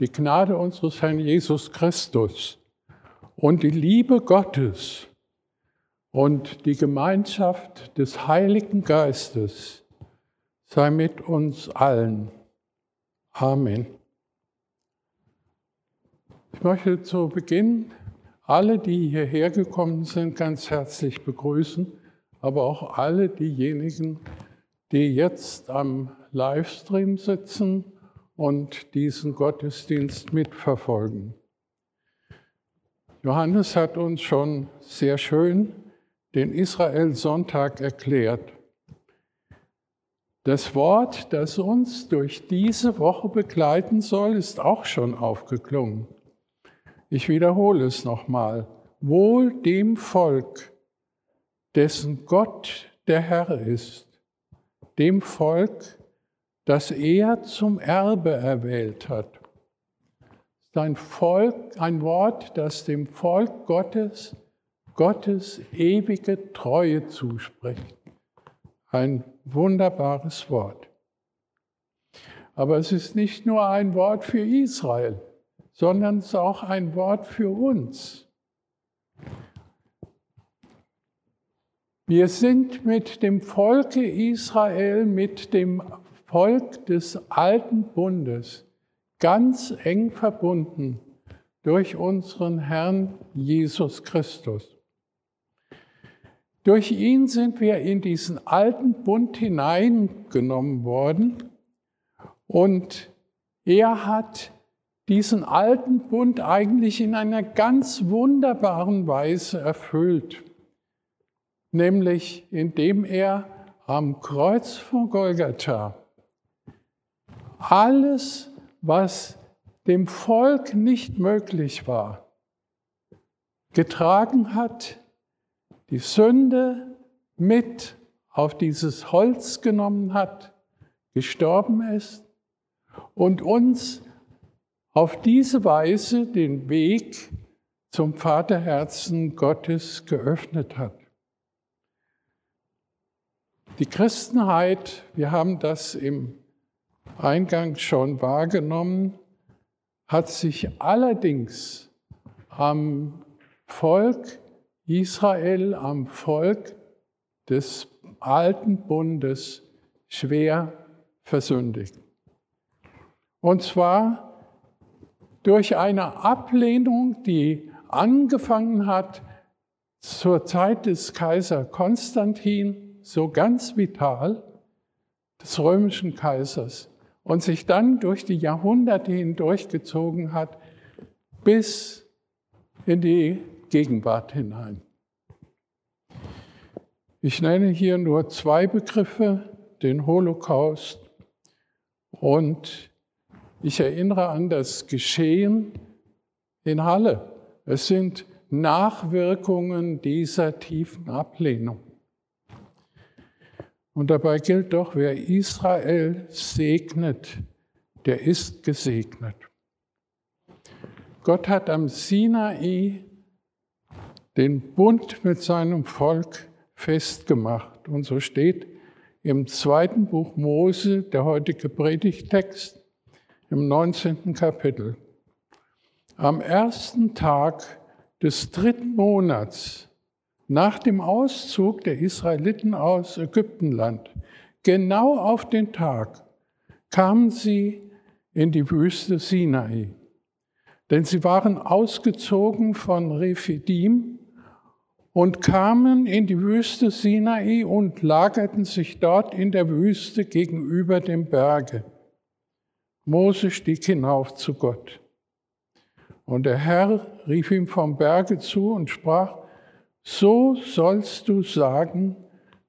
[0.00, 2.58] die Gnade unseres Herrn Jesus Christus
[3.36, 5.06] und die Liebe Gottes
[6.10, 9.84] und die Gemeinschaft des Heiligen Geistes
[10.64, 12.30] sei mit uns allen.
[13.32, 13.86] Amen.
[16.52, 17.92] Ich möchte zu Beginn
[18.42, 21.92] alle, die hierher gekommen sind, ganz herzlich begrüßen,
[22.40, 24.20] aber auch alle diejenigen,
[24.92, 27.84] die jetzt am Livestream sitzen
[28.36, 31.34] und diesen Gottesdienst mitverfolgen.
[33.22, 35.72] Johannes hat uns schon sehr schön
[36.34, 38.52] den Israel-Sonntag erklärt.
[40.42, 46.06] Das Wort, das uns durch diese Woche begleiten soll, ist auch schon aufgeklungen.
[47.08, 48.66] Ich wiederhole es nochmal.
[49.00, 50.72] Wohl dem Volk,
[51.74, 54.20] dessen Gott der Herr ist,
[54.98, 55.98] dem Volk,
[56.64, 59.40] das er zum Erbe erwählt hat.
[60.72, 64.36] Sein Volk, ein Wort, das dem Volk Gottes,
[64.94, 67.96] Gottes ewige Treue zuspricht.
[68.90, 70.88] Ein wunderbares Wort.
[72.54, 75.20] Aber es ist nicht nur ein Wort für Israel,
[75.72, 78.28] sondern es ist auch ein Wort für uns.
[82.06, 85.82] Wir sind mit dem Volke Israel, mit dem
[86.34, 88.66] Volk des alten Bundes
[89.20, 90.98] ganz eng verbunden
[91.62, 94.76] durch unseren Herrn Jesus Christus.
[96.64, 101.50] Durch ihn sind wir in diesen alten Bund hineingenommen worden
[102.48, 103.12] und
[103.64, 104.50] er hat
[105.08, 110.42] diesen alten Bund eigentlich in einer ganz wunderbaren Weise erfüllt,
[111.70, 113.48] nämlich indem er
[113.86, 116.00] am Kreuz von Golgatha
[117.70, 119.38] alles, was
[119.86, 122.26] dem Volk nicht möglich war,
[123.72, 124.98] getragen hat,
[125.90, 126.96] die Sünde
[127.36, 127.96] mit
[128.30, 130.54] auf dieses Holz genommen hat,
[131.12, 132.24] gestorben ist
[133.14, 134.02] und uns
[134.92, 137.30] auf diese Weise den Weg
[137.90, 140.98] zum Vaterherzen Gottes geöffnet hat.
[143.78, 146.43] Die Christenheit, wir haben das im
[147.18, 149.18] eingangs schon wahrgenommen,
[150.08, 151.90] hat sich allerdings
[152.48, 153.24] am
[153.66, 154.38] Volk
[154.86, 156.74] Israel, am Volk
[157.48, 157.88] des
[158.20, 159.62] alten Bundes
[160.08, 160.72] schwer
[161.22, 161.98] versündigt.
[163.40, 164.42] Und zwar
[165.42, 169.22] durch eine Ablehnung, die angefangen hat
[170.00, 174.42] zur Zeit des Kaiser Konstantin, so ganz vital,
[175.40, 176.90] des römischen Kaisers,
[177.24, 180.58] und sich dann durch die Jahrhunderte hindurchgezogen hat
[181.42, 182.06] bis
[182.86, 183.40] in die
[183.70, 184.82] Gegenwart hinein.
[187.20, 191.00] Ich nenne hier nur zwei Begriffe, den Holocaust
[192.10, 192.90] und
[193.62, 195.72] ich erinnere an das Geschehen
[196.64, 197.32] in Halle.
[197.64, 201.83] Es sind Nachwirkungen dieser tiefen Ablehnung.
[203.94, 207.38] Und dabei gilt doch, wer Israel segnet,
[208.04, 209.36] der ist gesegnet.
[211.22, 213.04] Gott hat am Sinai
[214.36, 217.88] den Bund mit seinem Volk festgemacht.
[217.88, 218.66] Und so steht
[219.22, 222.82] im zweiten Buch Mose, der heutige Predigtext,
[223.48, 224.34] im 19.
[224.34, 224.96] Kapitel.
[226.16, 227.78] Am ersten Tag
[228.20, 229.88] des dritten Monats
[230.48, 234.10] nach dem Auszug der Israeliten aus Ägyptenland,
[234.62, 236.24] genau auf den Tag,
[236.90, 237.90] kamen sie
[238.32, 239.90] in die Wüste Sinai.
[240.90, 244.18] Denn sie waren ausgezogen von Rephidim
[245.12, 251.30] und kamen in die Wüste Sinai und lagerten sich dort in der Wüste gegenüber dem
[251.30, 251.84] Berge.
[253.06, 255.00] Mose stieg hinauf zu Gott.
[256.24, 259.43] Und der Herr rief ihm vom Berge zu und sprach,
[260.04, 262.16] so sollst du sagen,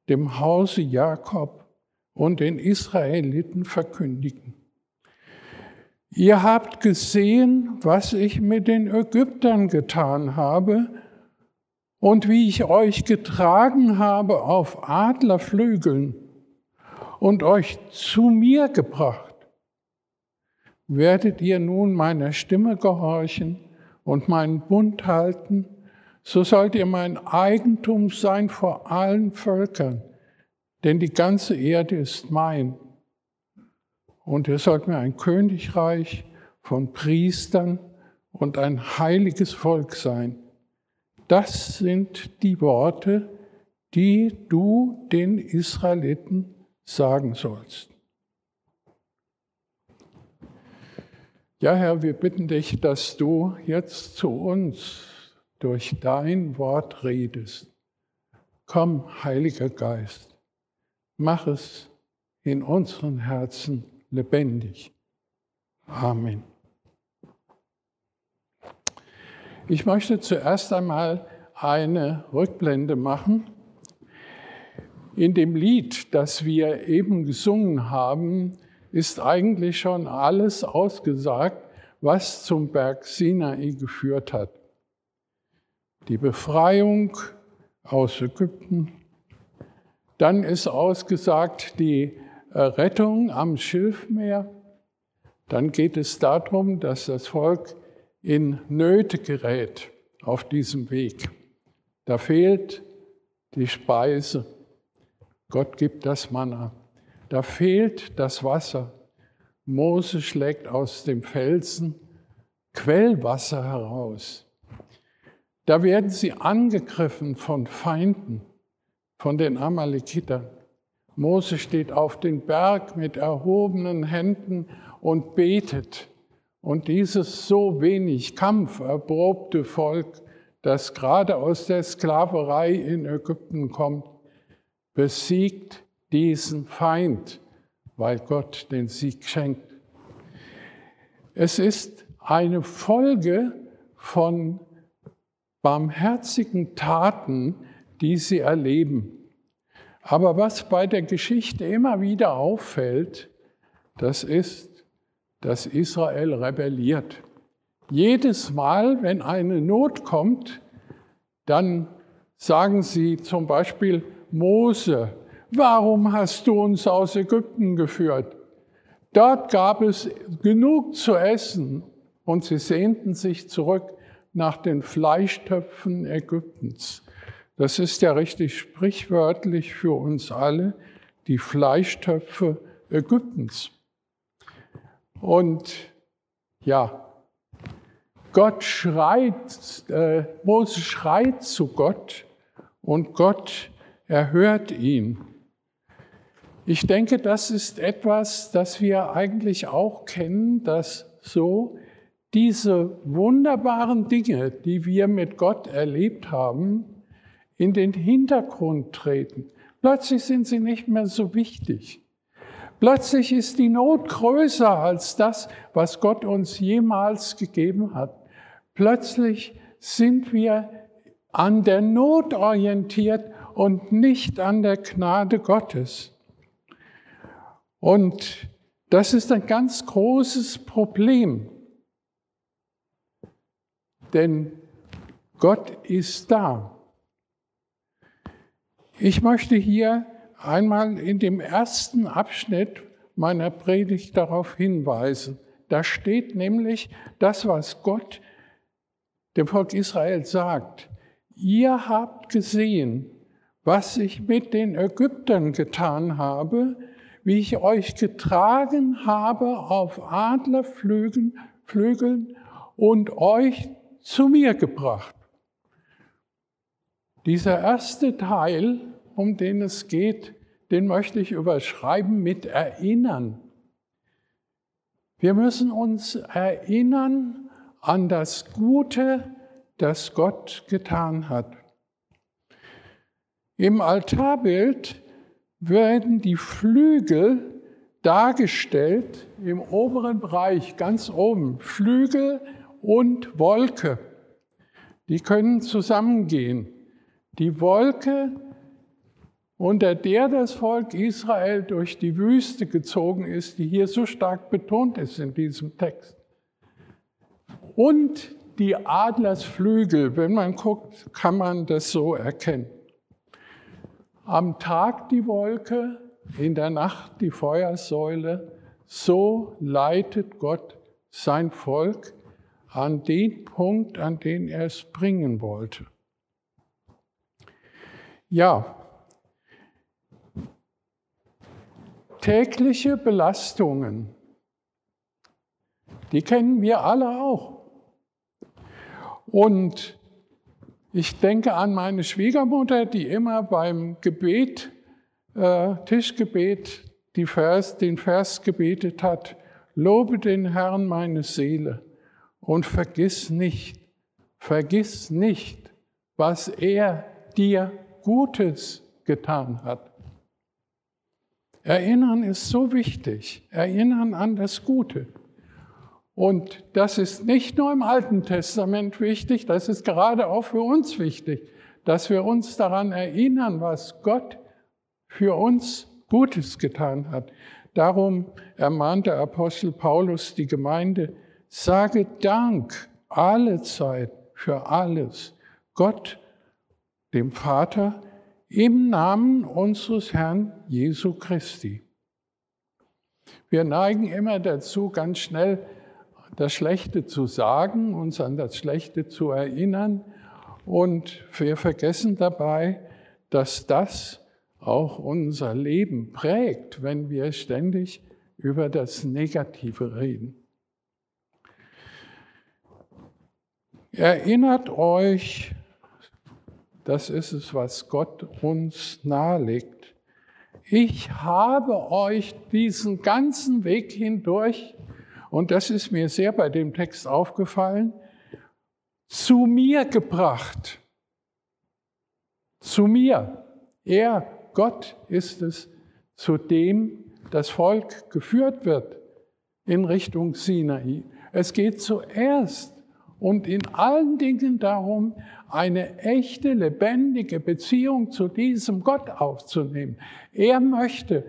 [0.07, 1.65] dem Hause Jakob
[2.13, 4.53] und den Israeliten verkündigen.
[6.11, 10.87] Ihr habt gesehen, was ich mit den Ägyptern getan habe
[11.99, 16.15] und wie ich euch getragen habe auf Adlerflügeln
[17.19, 19.35] und euch zu mir gebracht.
[20.87, 23.59] Werdet ihr nun meiner Stimme gehorchen
[24.05, 25.74] und meinen Bund halten
[26.27, 30.01] so sollt ihr mein Eigentum sein vor allen Völkern,
[30.83, 32.79] denn die ganze Erde ist mein.
[34.23, 36.25] Und ihr sollt mir ein Königreich
[36.63, 37.77] von Priestern
[38.31, 40.39] und ein heiliges Volk sein.
[41.27, 43.29] Das sind die Worte,
[43.93, 46.55] die du den Israeliten
[46.85, 47.91] sagen sollst.
[51.59, 55.14] Ja, Herr, wir bitten dich, dass du jetzt zu uns
[55.59, 57.71] durch dein Wort redest.
[58.65, 60.35] Komm, Heiliger Geist,
[61.17, 61.89] mach es
[62.43, 64.93] in unseren Herzen lebendig.
[65.87, 66.43] Amen.
[69.67, 73.49] Ich möchte zuerst einmal eine Rückblende machen.
[75.15, 78.57] In dem Lied, das wir eben gesungen haben,
[78.91, 81.69] ist eigentlich schon alles ausgesagt,
[82.01, 84.51] was zum Berg Sinai geführt hat.
[86.07, 87.17] Die Befreiung
[87.83, 88.91] aus Ägypten,
[90.17, 92.17] dann ist ausgesagt die
[92.51, 94.49] Rettung am Schilfmeer,
[95.47, 97.75] dann geht es darum, dass das Volk
[98.21, 99.91] in Nöte gerät
[100.23, 101.29] auf diesem Weg.
[102.05, 102.83] Da fehlt
[103.55, 104.45] die Speise.
[105.49, 106.71] Gott gibt das Manna.
[107.29, 108.91] Da fehlt das Wasser.
[109.65, 111.95] Mose schlägt aus dem Felsen
[112.73, 114.44] Quellwasser heraus.
[115.65, 118.41] Da werden sie angegriffen von Feinden,
[119.17, 120.47] von den Amalekitern.
[121.15, 124.67] Mose steht auf den Berg mit erhobenen Händen
[125.01, 126.07] und betet.
[126.61, 130.21] Und dieses so wenig kampferprobte Volk,
[130.61, 134.05] das gerade aus der Sklaverei in Ägypten kommt,
[134.93, 137.39] besiegt diesen Feind,
[137.97, 139.75] weil Gott den Sieg schenkt.
[141.33, 143.53] Es ist eine Folge
[143.95, 144.59] von
[145.65, 147.55] barmherzigen Taten,
[147.99, 149.31] die sie erleben.
[150.03, 153.31] Aber was bei der Geschichte immer wieder auffällt,
[153.97, 154.85] das ist,
[155.41, 157.23] dass Israel rebelliert.
[157.89, 160.61] Jedes Mal, wenn eine Not kommt,
[161.47, 161.87] dann
[162.37, 165.13] sagen sie zum Beispiel, Mose,
[165.49, 168.37] warum hast du uns aus Ägypten geführt?
[169.13, 170.11] Dort gab es
[170.43, 171.81] genug zu essen
[172.23, 173.95] und sie sehnten sich zurück
[174.35, 177.03] nach den Fleischtöpfen Ägyptens.
[177.57, 180.73] Das ist ja richtig sprichwörtlich für uns alle,
[181.27, 182.57] die Fleischtöpfe
[182.91, 183.71] Ägyptens.
[185.21, 185.73] Und
[186.63, 187.05] ja,
[188.33, 192.25] Gott schreit, äh, Mose schreit zu Gott
[192.81, 193.71] und Gott
[194.07, 195.17] erhört ihn.
[196.65, 201.77] Ich denke, das ist etwas, das wir eigentlich auch kennen, dass so
[202.35, 206.83] diese wunderbaren Dinge, die wir mit Gott erlebt haben,
[207.57, 209.45] in den Hintergrund treten.
[209.81, 212.01] Plötzlich sind sie nicht mehr so wichtig.
[212.81, 218.13] Plötzlich ist die Not größer als das, was Gott uns jemals gegeben hat.
[218.73, 220.69] Plötzlich sind wir
[221.31, 226.13] an der Not orientiert und nicht an der Gnade Gottes.
[227.79, 228.49] Und
[228.89, 231.49] das ist ein ganz großes Problem.
[234.15, 234.53] Denn
[235.39, 236.71] Gott ist da.
[238.97, 240.05] Ich möchte hier
[240.37, 242.81] einmal in dem ersten Abschnitt
[243.17, 245.37] meiner Predigt darauf hinweisen.
[245.67, 246.89] Da steht nämlich
[247.19, 248.21] das, was Gott
[249.35, 250.89] dem Volk Israel sagt.
[251.35, 253.11] Ihr habt gesehen,
[253.65, 256.77] was ich mit den Ägyptern getan habe,
[257.25, 262.37] wie ich euch getragen habe auf Adlerflügeln Flügeln
[262.77, 263.69] und euch
[264.05, 265.15] zu mir gebracht.
[267.25, 268.81] Dieser erste Teil,
[269.15, 270.35] um den es geht,
[270.69, 273.41] den möchte ich überschreiben mit Erinnern.
[275.17, 277.49] Wir müssen uns erinnern
[277.81, 279.35] an das Gute,
[279.77, 281.57] das Gott getan hat.
[283.57, 285.01] Im Altarbild
[285.59, 287.63] werden die Flügel
[288.03, 291.59] dargestellt im oberen Bereich, ganz oben.
[291.59, 292.39] Flügel
[292.85, 293.97] und Wolke,
[295.09, 296.67] die können zusammengehen.
[297.39, 298.31] Die Wolke
[299.57, 304.97] unter der das Volk Israel durch die Wüste gezogen ist, die hier so stark betont
[304.97, 306.15] ist in diesem Text.
[307.75, 312.67] Und die Adlersflügel, wenn man guckt, kann man das so erkennen.
[314.25, 315.99] Am Tag die Wolke,
[316.37, 318.51] in der Nacht die Feuersäule,
[318.85, 320.77] so leitet Gott
[321.09, 322.14] sein Volk
[322.75, 325.85] an den Punkt, an den er es bringen wollte.
[328.29, 328.75] Ja,
[332.25, 334.15] Tägliche Belastungen,
[336.11, 337.69] Die kennen wir alle auch.
[339.27, 339.99] Und
[340.91, 344.71] ich denke an meine Schwiegermutter, die immer beim Gebet,
[345.35, 346.83] äh, Tischgebet,
[347.25, 349.35] Vers, den Vers gebetet hat,
[349.75, 351.83] Lobe den Herrn meine Seele
[352.45, 353.79] und vergiss nicht,
[354.37, 355.71] vergiss nicht,
[356.17, 357.05] was er
[357.37, 357.71] dir
[358.03, 359.91] Gutes getan hat.
[361.63, 363.47] Erinnern ist so wichtig.
[363.49, 365.07] Erinnern an das Gute.
[366.13, 370.97] Und das ist nicht nur im Alten Testament wichtig, das ist gerade auch für uns
[370.97, 371.49] wichtig,
[371.83, 374.37] dass wir uns daran erinnern, was Gott
[375.07, 377.31] für uns Gutes getan hat.
[377.73, 381.15] Darum ermahnt der Apostel Paulus die Gemeinde,
[381.57, 385.33] sage Dank alle Zeit für alles.
[385.73, 386.19] Gott,
[387.13, 388.01] dem Vater,
[388.49, 391.81] im Namen unseres Herrn Jesu Christi.
[393.49, 395.65] Wir neigen immer dazu, ganz schnell
[396.35, 400.03] das Schlechte zu sagen, uns an das Schlechte zu erinnern
[400.65, 402.81] und wir vergessen dabei,
[403.29, 404.19] dass das
[404.59, 408.03] auch unser Leben prägt, wenn wir ständig
[408.35, 410.44] über das Negative reden.
[413.97, 415.55] Erinnert euch
[416.85, 419.95] das ist es, was Gott uns nahelegt.
[420.63, 424.75] Ich habe euch diesen ganzen Weg hindurch,
[425.31, 427.91] und das ist mir sehr bei dem Text aufgefallen,
[429.07, 430.79] zu mir gebracht.
[432.59, 433.43] Zu mir.
[433.83, 435.69] Er, Gott, ist es,
[436.15, 438.95] zu dem das Volk geführt wird
[439.65, 441.03] in Richtung Sinai.
[441.31, 442.74] Es geht zuerst
[443.25, 445.15] und in allen Dingen darum,
[445.49, 449.97] eine echte, lebendige Beziehung zu diesem Gott aufzunehmen.
[450.31, 451.25] Er möchte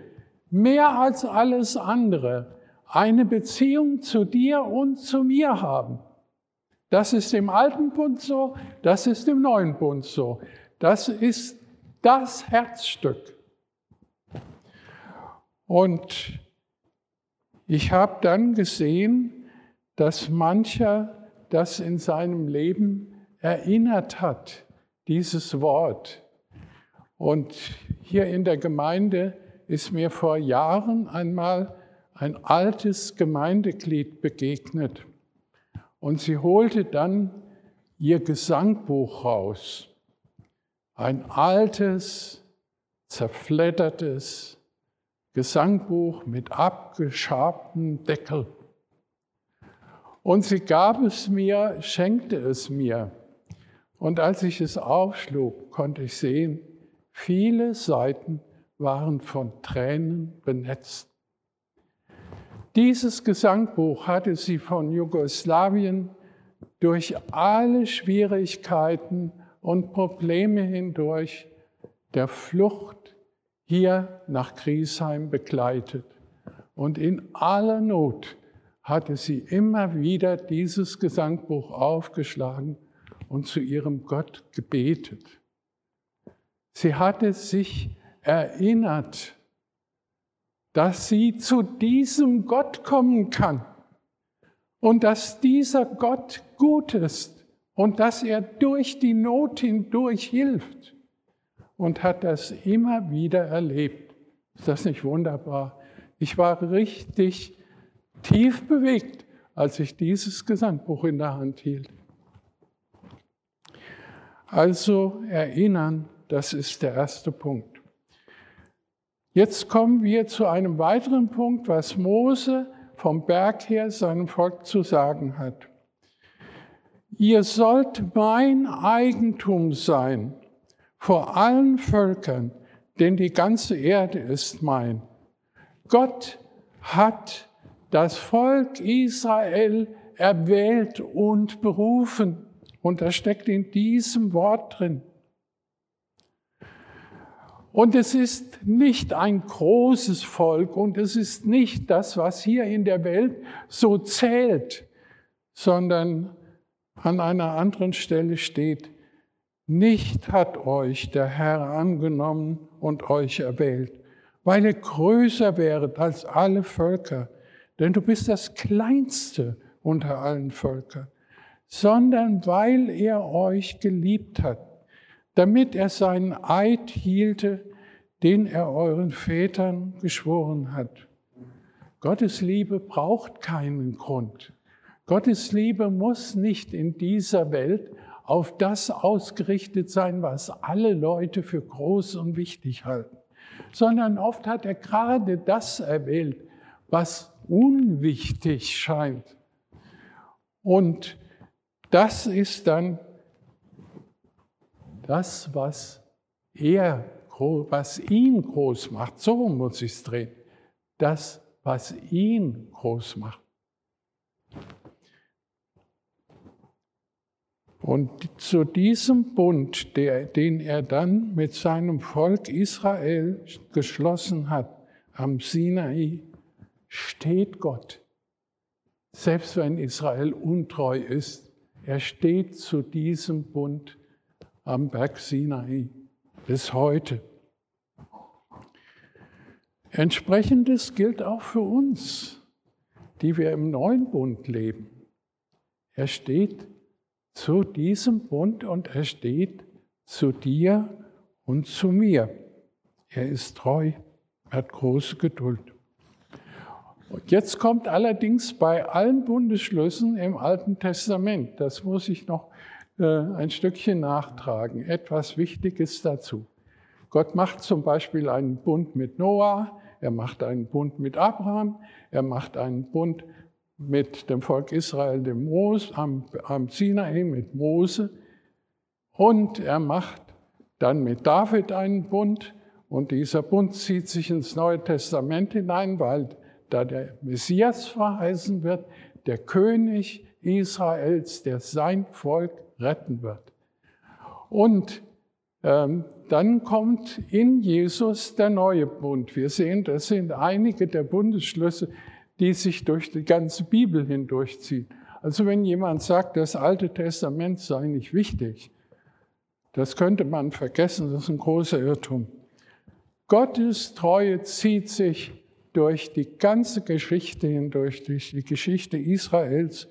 [0.51, 5.97] mehr als alles andere eine Beziehung zu dir und zu mir haben.
[6.91, 10.39] Das ist im alten Bund so, das ist im neuen Bund so.
[10.77, 11.59] Das ist
[12.03, 13.33] das Herzstück.
[15.65, 16.39] Und
[17.65, 19.49] ich habe dann gesehen,
[19.95, 21.16] dass mancher
[21.49, 24.65] das in seinem Leben erinnert hat,
[25.07, 26.23] dieses Wort.
[27.17, 27.55] Und
[28.01, 29.37] hier in der Gemeinde
[29.67, 31.75] ist mir vor Jahren einmal
[32.13, 35.05] ein altes Gemeindeglied begegnet.
[35.99, 37.43] Und sie holte dann
[37.97, 39.89] ihr Gesangbuch raus.
[40.95, 42.43] Ein altes,
[43.07, 44.57] zerfleddertes
[45.33, 48.47] Gesangbuch mit abgeschabtem Deckel.
[50.27, 53.11] Und sie gab es mir, schenkte es mir.
[53.97, 56.59] Und als ich es aufschlug, konnte ich sehen,
[57.13, 58.41] viele Seiten
[58.77, 61.09] waren von Tränen benetzt.
[62.75, 66.09] Dieses Gesangbuch hatte sie von Jugoslawien
[66.81, 69.31] durch alle Schwierigkeiten
[69.61, 71.47] und Probleme hindurch
[72.15, 73.15] der Flucht
[73.63, 76.03] hier nach Griesheim begleitet.
[76.75, 78.36] Und in aller Not
[78.87, 82.77] hatte sie immer wieder dieses Gesangbuch aufgeschlagen
[83.27, 85.41] und zu ihrem Gott gebetet.
[86.71, 89.35] Sie hatte sich erinnert,
[90.71, 93.65] dass sie zu diesem Gott kommen kann
[94.79, 100.95] und dass dieser Gott gut ist und dass er durch die Not hindurch hilft
[101.75, 104.15] und hat das immer wieder erlebt.
[104.55, 105.77] Ist das nicht wunderbar?
[106.19, 107.57] Ich war richtig
[108.23, 111.89] tief bewegt, als ich dieses Gesangbuch in der Hand hielt.
[114.47, 117.81] Also erinnern, das ist der erste Punkt.
[119.33, 124.83] Jetzt kommen wir zu einem weiteren Punkt, was Mose vom Berg her seinem Volk zu
[124.83, 125.69] sagen hat.
[127.17, 130.33] Ihr sollt mein Eigentum sein
[130.97, 132.51] vor allen Völkern,
[132.99, 135.01] denn die ganze Erde ist mein.
[135.87, 136.39] Gott
[136.81, 137.49] hat
[137.91, 142.45] das Volk Israel erwählt und berufen.
[142.81, 145.01] Und das steckt in diesem Wort drin.
[147.71, 152.85] Und es ist nicht ein großes Volk und es ist nicht das, was hier in
[152.85, 153.35] der Welt
[153.67, 154.87] so zählt,
[155.53, 156.35] sondern
[156.95, 158.89] an einer anderen Stelle steht,
[159.67, 163.93] nicht hat euch der Herr angenommen und euch erwählt,
[164.43, 167.29] weil ihr größer wäret als alle Völker,
[167.79, 171.07] denn du bist das Kleinste unter allen Völkern
[171.67, 174.59] sondern weil er euch geliebt hat,
[175.35, 177.63] damit er seinen Eid hielte,
[178.23, 181.07] den er euren Vätern geschworen hat.
[181.99, 184.53] Gottes Liebe braucht keinen Grund.
[185.05, 187.91] Gottes Liebe muss nicht in dieser Welt
[188.23, 193.15] auf das ausgerichtet sein, was alle Leute für groß und wichtig halten,
[193.71, 196.43] sondern oft hat er gerade das erwählt,
[196.89, 199.37] was unwichtig scheint.
[200.63, 201.17] Und
[201.89, 202.99] das ist dann
[205.03, 206.03] das, was
[206.53, 207.05] er,
[207.39, 209.19] was ihn groß macht.
[209.19, 210.31] So muss ich es drehen.
[210.97, 213.41] Das, was ihn groß macht.
[217.79, 224.69] Und zu diesem Bund, der, den er dann mit seinem Volk Israel geschlossen hat
[225.13, 226.19] am Sinai,
[226.87, 228.01] steht Gott.
[229.13, 231.51] Selbst wenn Israel untreu ist,
[231.83, 233.97] er steht zu diesem Bund
[234.63, 235.89] am Berg Sinai
[236.45, 237.21] bis heute.
[239.89, 242.43] Entsprechendes gilt auch für uns,
[243.21, 245.07] die wir im neuen Bund leben.
[245.93, 246.67] Er steht
[247.33, 249.63] zu diesem Bund und er steht
[250.05, 251.05] zu dir
[251.45, 252.29] und zu mir.
[253.09, 253.93] Er ist treu,
[254.49, 255.76] hat große Geduld.
[257.09, 262.49] Und jetzt kommt allerdings bei allen Bundesschlüssen im Alten Testament, das muss ich noch
[262.99, 266.45] äh, ein Stückchen nachtragen, etwas Wichtiges dazu.
[267.09, 271.79] Gott macht zum Beispiel einen Bund mit Noah, er macht einen Bund mit Abraham,
[272.11, 273.23] er macht einen Bund
[273.77, 278.09] mit dem Volk Israel, dem Mose, am, am Sinai mit Mose.
[279.11, 280.21] Und er macht
[280.79, 282.53] dann mit David einen Bund.
[282.89, 286.29] Und dieser Bund zieht sich ins Neue Testament hinein, weil
[286.69, 288.85] da der Messias verheißen wird,
[289.25, 293.53] der König Israels, der sein Volk retten wird.
[294.49, 295.01] Und
[295.63, 299.35] ähm, dann kommt in Jesus der neue Bund.
[299.35, 301.89] Wir sehen, das sind einige der Bundesschlüsse,
[302.39, 304.87] die sich durch die ganze Bibel hindurchziehen.
[305.21, 308.71] Also wenn jemand sagt, das Alte Testament sei nicht wichtig,
[309.73, 312.27] das könnte man vergessen, das ist ein großer Irrtum.
[313.27, 315.33] Gottes Treue zieht sich
[315.77, 319.87] durch die ganze Geschichte hindurch, durch die Geschichte Israels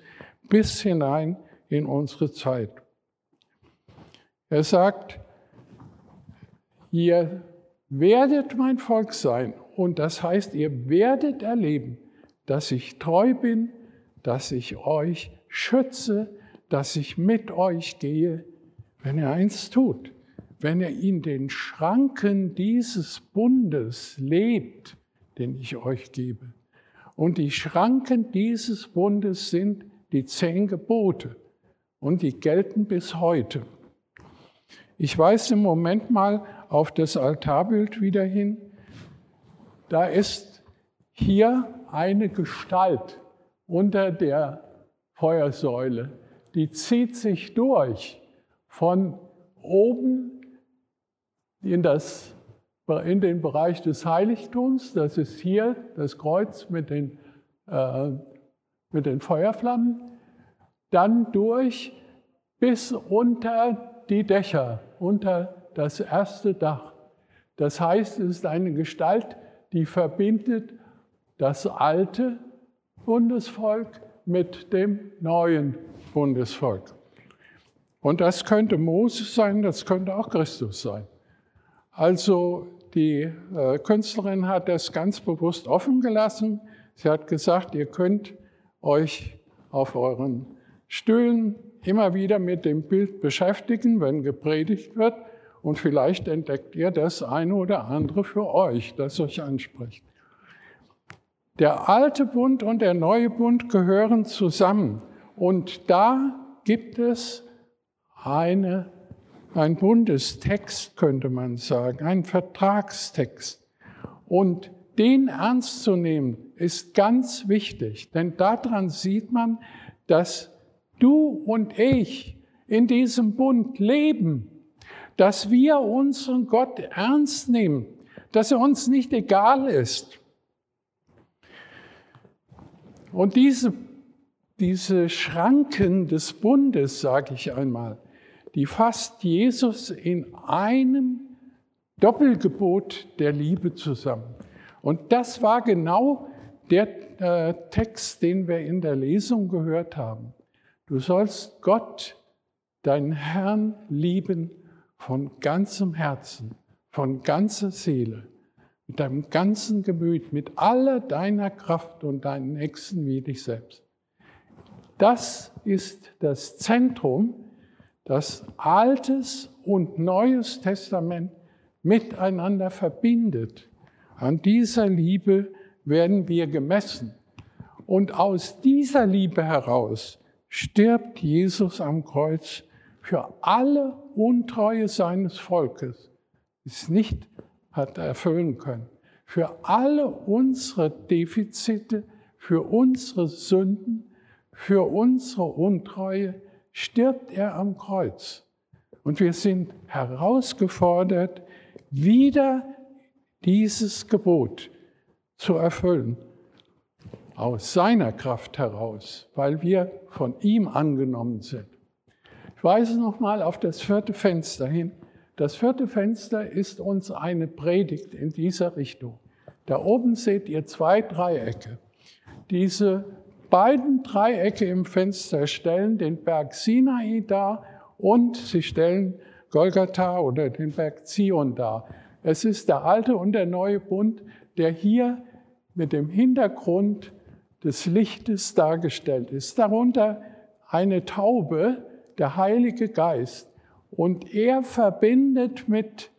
[0.49, 1.37] bis hinein
[1.69, 2.71] in unsere Zeit.
[4.49, 5.17] Er sagt,
[6.91, 7.41] ihr
[7.87, 11.97] werdet mein Volk sein und das heißt, ihr werdet erleben,
[12.45, 13.71] dass ich treu bin,
[14.23, 18.43] dass ich euch schütze, dass ich mit euch gehe,
[19.03, 20.11] wenn er eins tut,
[20.59, 24.97] wenn er in den Schranken dieses Bundes lebt,
[25.37, 26.53] den ich euch gebe.
[27.15, 31.35] Und die Schranken dieses Bundes sind die zehn Gebote
[31.99, 33.65] und die gelten bis heute.
[34.97, 38.57] Ich weise im Moment mal auf das Altarbild wieder hin.
[39.89, 40.63] Da ist
[41.11, 43.19] hier eine Gestalt
[43.65, 44.63] unter der
[45.13, 46.19] Feuersäule,
[46.53, 48.21] die zieht sich durch
[48.67, 49.17] von
[49.61, 50.41] oben
[51.61, 52.35] in, das,
[52.87, 57.19] in den Bereich des Heiligtums, das ist hier das Kreuz mit den,
[57.67, 58.11] äh,
[58.91, 60.01] mit den Feuerflammen,
[60.89, 61.91] dann durch
[62.59, 66.93] bis unter die Dächer, unter das erste Dach.
[67.57, 69.35] Das heißt, es ist eine Gestalt,
[69.73, 70.73] die verbindet
[71.37, 72.39] das alte
[73.05, 75.77] Bundesvolk mit dem neuen
[76.13, 76.95] Bundesvolk.
[77.99, 81.05] Und das könnte Moses sein, das könnte auch Christus sein.
[81.91, 86.59] Also die äh, Künstlerin hat das ganz bewusst offen gelassen.
[86.95, 88.33] Sie hat gesagt, ihr könnt
[88.81, 89.37] euch
[89.69, 90.47] auf euren
[90.87, 95.13] Stühlen immer wieder mit dem Bild beschäftigen, wenn gepredigt wird.
[95.61, 100.03] Und vielleicht entdeckt ihr das eine oder andere für euch, das euch anspricht.
[101.59, 105.03] Der alte Bund und der neue Bund gehören zusammen.
[105.35, 107.43] Und da gibt es
[108.23, 108.91] eine,
[109.57, 113.67] ein Bundestext, könnte man sagen, ein Vertragstext.
[114.27, 119.59] Und den ernst zu nehmen, ist ganz wichtig, denn daran sieht man,
[120.07, 120.51] dass
[120.99, 124.49] du und ich in diesem Bund leben,
[125.15, 127.85] dass wir unseren Gott ernst nehmen,
[128.31, 130.19] dass er uns nicht egal ist,
[133.17, 133.73] und diese,
[134.59, 137.97] diese Schranken des Bundes, sage ich einmal,
[138.55, 141.19] die fasst Jesus in einem
[141.99, 144.35] Doppelgebot der Liebe zusammen.
[144.81, 146.27] Und das war genau
[146.69, 146.87] der
[147.19, 150.33] äh, Text, den wir in der Lesung gehört haben.
[150.85, 152.15] Du sollst Gott,
[152.83, 154.51] deinen Herrn, lieben
[154.97, 156.55] von ganzem Herzen,
[156.91, 158.27] von ganzer Seele
[158.87, 163.83] mit deinem ganzen Gemüt, mit aller deiner Kraft und deinen Nächsten wie dich selbst.
[164.97, 167.35] Das ist das Zentrum,
[168.07, 171.29] das Altes und Neues Testament
[171.83, 173.69] miteinander verbindet.
[174.15, 175.51] An dieser Liebe
[175.83, 177.13] werden wir gemessen.
[177.85, 182.63] Und aus dieser Liebe heraus stirbt Jesus am Kreuz
[183.01, 186.09] für alle Untreue seines Volkes,
[186.65, 187.27] es nicht
[187.71, 188.89] hat erfüllen können.
[189.25, 192.05] Für alle unsere Defizite,
[192.37, 194.13] für unsere Sünden,
[194.53, 196.41] für unsere Untreue
[196.77, 198.45] stirbt er am Kreuz.
[199.01, 201.41] Und wir sind herausgefordert,
[201.89, 202.63] wieder
[203.43, 204.69] dieses Gebot
[205.37, 206.17] zu erfüllen.
[207.35, 211.65] Aus seiner Kraft heraus, weil wir von ihm angenommen sind.
[212.55, 214.91] Ich weise nochmal auf das vierte Fenster hin.
[215.35, 219.19] Das vierte Fenster ist uns eine Predigt in dieser Richtung.
[219.65, 221.79] Da oben seht ihr zwei Dreiecke.
[222.51, 223.16] Diese
[223.49, 227.63] beiden Dreiecke im Fenster stellen den Berg Sinai dar
[227.97, 229.19] und sie stellen
[229.51, 231.87] Golgatha oder den Berg Zion dar.
[232.23, 234.21] Es ist der alte und der neue Bund,
[234.57, 235.23] der hier
[235.73, 237.13] mit dem Hintergrund
[237.63, 239.57] des Lichtes dargestellt ist.
[239.57, 240.21] Darunter
[240.67, 241.85] eine Taube,
[242.17, 243.51] der Heilige Geist.
[243.91, 246.11] Und er verbindet mit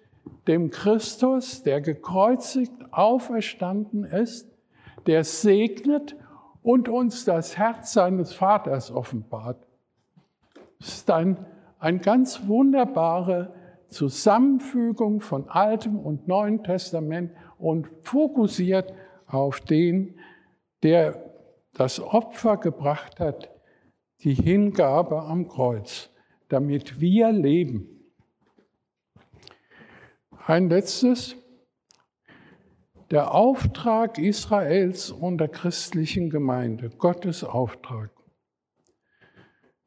[0.46, 4.50] dem Christus, der gekreuzigt, auferstanden ist,
[5.06, 6.16] der segnet
[6.68, 9.66] und uns das Herz seines Vaters offenbart.
[10.78, 11.46] Es ist ein,
[11.78, 13.54] ein ganz wunderbare
[13.88, 18.92] Zusammenfügung von Altem und Neuen Testament und fokussiert
[19.26, 20.18] auf den,
[20.82, 21.32] der
[21.72, 23.48] das Opfer gebracht hat,
[24.20, 26.10] die Hingabe am Kreuz,
[26.50, 28.12] damit wir leben.
[30.46, 31.34] Ein letztes.
[33.10, 38.10] Der Auftrag Israels und der christlichen Gemeinde, Gottes Auftrag.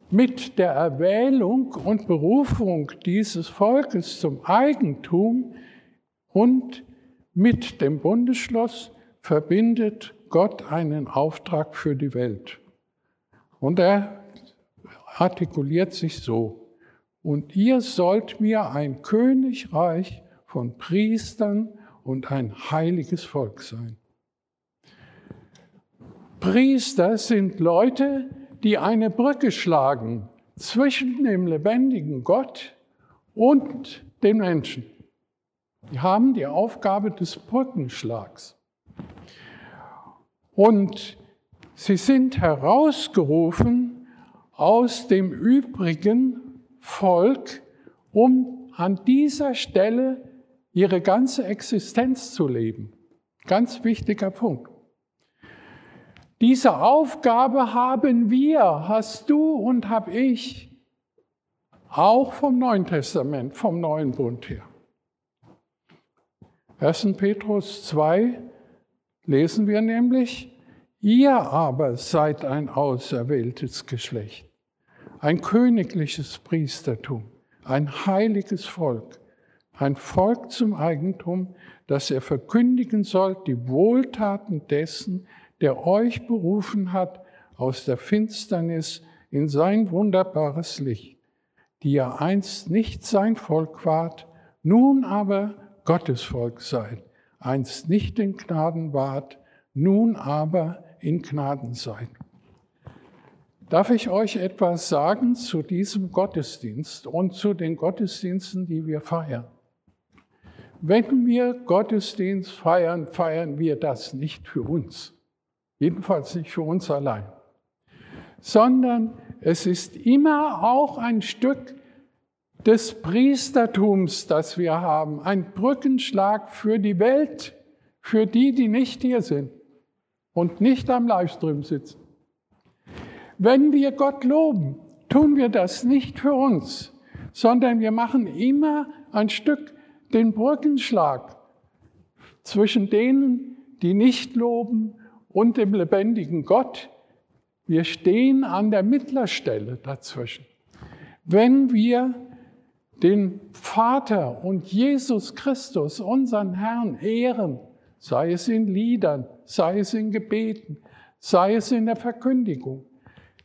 [0.09, 5.53] Mit der Erwählung und Berufung dieses Volkes zum Eigentum
[6.29, 6.83] und
[7.33, 12.59] mit dem Bundesschloss verbindet Gott einen Auftrag für die Welt.
[13.59, 14.23] Und er
[15.05, 16.75] artikuliert sich so,
[17.21, 21.69] und ihr sollt mir ein Königreich von Priestern
[22.11, 23.95] und ein heiliges Volk sein.
[26.41, 28.29] Priester sind Leute,
[28.63, 32.75] die eine Brücke schlagen zwischen dem lebendigen Gott
[33.33, 34.85] und den Menschen.
[35.91, 38.57] Die haben die Aufgabe des Brückenschlags.
[40.51, 41.17] Und
[41.75, 44.07] sie sind herausgerufen
[44.51, 47.61] aus dem übrigen Volk,
[48.11, 50.30] um an dieser Stelle
[50.73, 52.93] ihre ganze Existenz zu leben.
[53.45, 54.71] Ganz wichtiger Punkt.
[56.41, 60.71] Diese Aufgabe haben wir, hast du und habe ich,
[61.87, 64.63] auch vom Neuen Testament, vom Neuen Bund her.
[66.79, 67.15] 1.
[67.17, 68.41] Petrus 2
[69.25, 70.57] lesen wir nämlich,
[70.99, 74.49] ihr aber seid ein auserwähltes Geschlecht,
[75.19, 77.29] ein königliches Priestertum,
[77.63, 79.20] ein heiliges Volk,
[79.73, 81.55] ein Volk zum Eigentum,
[81.87, 85.27] das ihr verkündigen sollt, die Wohltaten dessen,
[85.59, 87.21] der euch berufen hat
[87.55, 91.17] aus der Finsternis in sein wunderbares Licht,
[91.83, 94.27] die ihr einst nicht sein Volk wart,
[94.63, 95.55] nun aber
[95.85, 97.03] Gottes Volk seid,
[97.39, 99.39] einst nicht in Gnaden wart,
[99.73, 102.09] nun aber in Gnaden seid.
[103.69, 109.45] Darf ich euch etwas sagen zu diesem Gottesdienst und zu den Gottesdiensten, die wir feiern?
[110.83, 115.13] Wenn wir Gottesdienst feiern, feiern wir das nicht für uns,
[115.77, 117.23] jedenfalls nicht für uns allein,
[118.39, 121.75] sondern es ist immer auch ein Stück
[122.65, 127.55] des Priestertums, das wir haben, ein Brückenschlag für die Welt,
[127.99, 129.51] für die, die nicht hier sind
[130.33, 131.99] und nicht am Livestream sitzen.
[133.37, 136.91] Wenn wir Gott loben, tun wir das nicht für uns,
[137.33, 139.75] sondern wir machen immer ein Stück
[140.13, 141.37] den Brückenschlag
[142.43, 144.95] zwischen denen, die nicht loben
[145.29, 146.89] und dem lebendigen Gott.
[147.65, 150.45] Wir stehen an der Mittlerstelle dazwischen.
[151.23, 152.13] Wenn wir
[153.01, 157.59] den Vater und Jesus Christus, unseren Herrn, ehren,
[157.97, 160.77] sei es in Liedern, sei es in Gebeten,
[161.19, 162.85] sei es in der Verkündigung.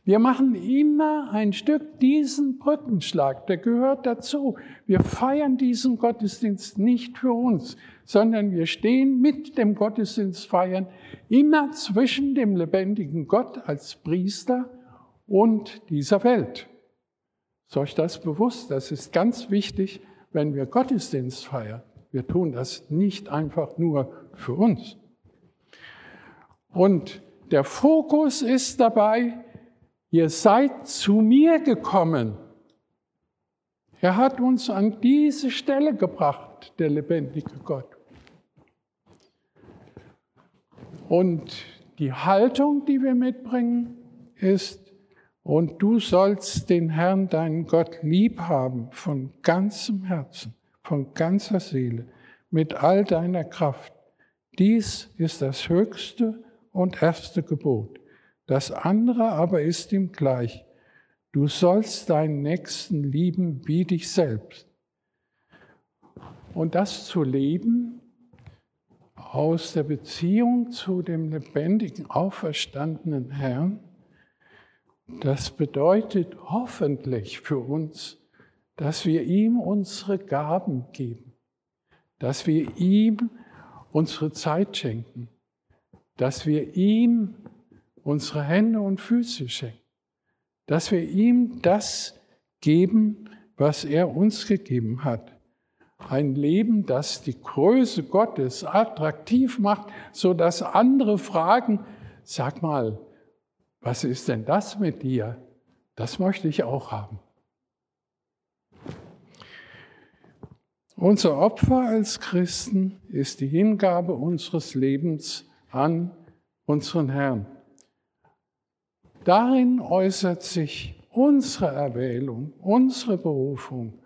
[0.07, 4.55] Wir machen immer ein Stück diesen Brückenschlag, der gehört dazu.
[4.85, 10.87] Wir feiern diesen Gottesdienst nicht für uns, sondern wir stehen mit dem Gottesdienst feiern
[11.27, 14.69] immer zwischen dem lebendigen Gott als Priester
[15.27, 16.69] und dieser Welt.
[17.67, 18.71] Ist euch das bewusst?
[18.71, 19.99] Das ist ganz wichtig,
[20.31, 21.83] wenn wir Gottesdienst feiern.
[22.13, 24.95] Wir tun das nicht einfach nur für uns.
[26.69, 29.43] Und der Fokus ist dabei,
[30.09, 32.37] ihr seid zu mir gekommen.
[33.99, 37.97] Er hat uns an diese Stelle gebracht, der lebendige Gott.
[41.09, 41.55] Und
[41.99, 43.97] die Haltung, die wir mitbringen,
[44.35, 44.93] ist,
[45.41, 52.07] und du sollst den Herrn, deinen Gott, lieb haben von ganzem Herzen, von ganzer Seele,
[52.49, 53.93] mit all deiner Kraft.
[54.59, 57.97] Dies ist das höchste und erste Gebot.
[58.47, 60.65] Das andere aber ist ihm gleich.
[61.33, 64.67] Du sollst deinen Nächsten lieben wie dich selbst.
[66.53, 68.01] Und das zu leben
[69.13, 73.79] aus der Beziehung zu dem lebendigen, auferstandenen Herrn,
[75.21, 78.17] das bedeutet hoffentlich für uns,
[78.75, 81.33] dass wir ihm unsere Gaben geben,
[82.19, 83.29] dass wir ihm
[83.91, 85.29] unsere Zeit schenken,
[86.15, 87.35] dass wir ihm
[88.07, 89.81] unsere Hände und Füße schenken,
[90.65, 92.17] dass wir ihm das
[92.61, 95.33] geben, was er uns gegeben hat.
[95.97, 101.83] Ein Leben, das die Größe Gottes attraktiv macht, so dass andere fragen,
[102.23, 102.97] sag mal,
[103.81, 105.41] was ist denn das mit dir?
[105.95, 107.19] Das möchte ich auch haben.
[110.95, 116.15] Unser Opfer als Christen ist die Hingabe unseres Lebens an
[116.65, 117.56] unseren Herrn.
[119.27, 123.99] Darin äußert sich unsere Erwählung, unsere Berufung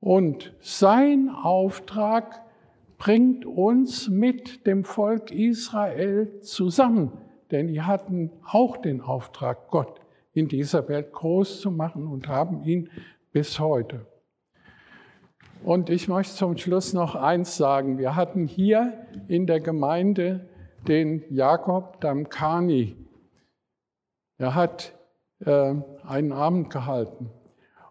[0.00, 2.42] und sein Auftrag
[2.98, 7.12] bringt uns mit dem Volk Israel zusammen
[7.50, 10.00] denn die hatten auch den Auftrag, Gott
[10.32, 12.88] in dieser Welt groß zu machen und haben ihn
[13.32, 14.06] bis heute.
[15.64, 17.98] Und ich möchte zum Schluss noch eins sagen.
[17.98, 20.48] Wir hatten hier in der Gemeinde
[20.88, 22.96] den Jakob Damkani.
[24.40, 24.94] Er hat
[25.40, 27.28] äh, einen Abend gehalten.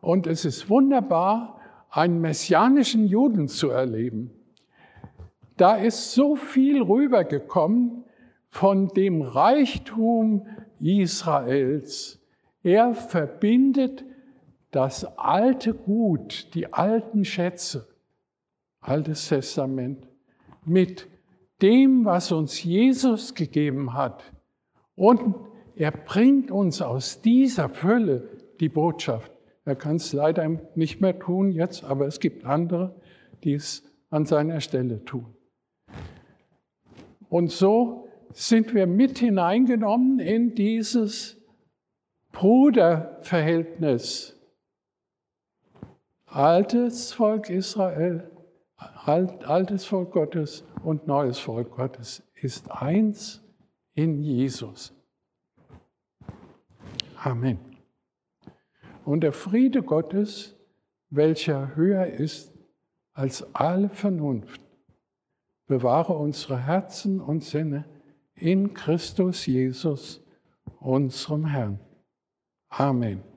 [0.02, 1.60] Und es ist wunderbar,
[1.92, 4.32] einen messianischen Juden zu erleben.
[5.58, 8.04] Da ist so viel rübergekommen,
[8.50, 10.48] von dem Reichtum
[10.80, 12.20] Israels.
[12.64, 14.04] Er verbindet
[14.72, 17.88] das alte Gut, die alten Schätze,
[18.82, 20.08] altes Testament,
[20.66, 21.08] mit
[21.62, 24.24] dem, was uns Jesus gegeben hat.
[24.96, 25.36] Und
[25.80, 28.28] er bringt uns aus dieser Fülle
[28.60, 29.32] die Botschaft.
[29.64, 33.00] Er kann es leider nicht mehr tun jetzt, aber es gibt andere,
[33.46, 35.34] die es an seiner Stelle tun.
[37.30, 41.42] Und so sind wir mit hineingenommen in dieses
[42.34, 44.38] Bruderverhältnis.
[46.26, 48.30] Altes Volk Israel,
[49.06, 53.42] altes Volk Gottes und neues Volk Gottes ist eins
[53.94, 54.99] in Jesus.
[57.24, 57.60] Amen.
[59.04, 60.56] Und der Friede Gottes,
[61.10, 62.54] welcher höher ist
[63.14, 64.62] als alle Vernunft,
[65.68, 67.86] bewahre unsere Herzen und Sinne
[68.36, 70.24] in Christus Jesus,
[70.80, 71.80] unserem Herrn.
[72.70, 73.29] Amen.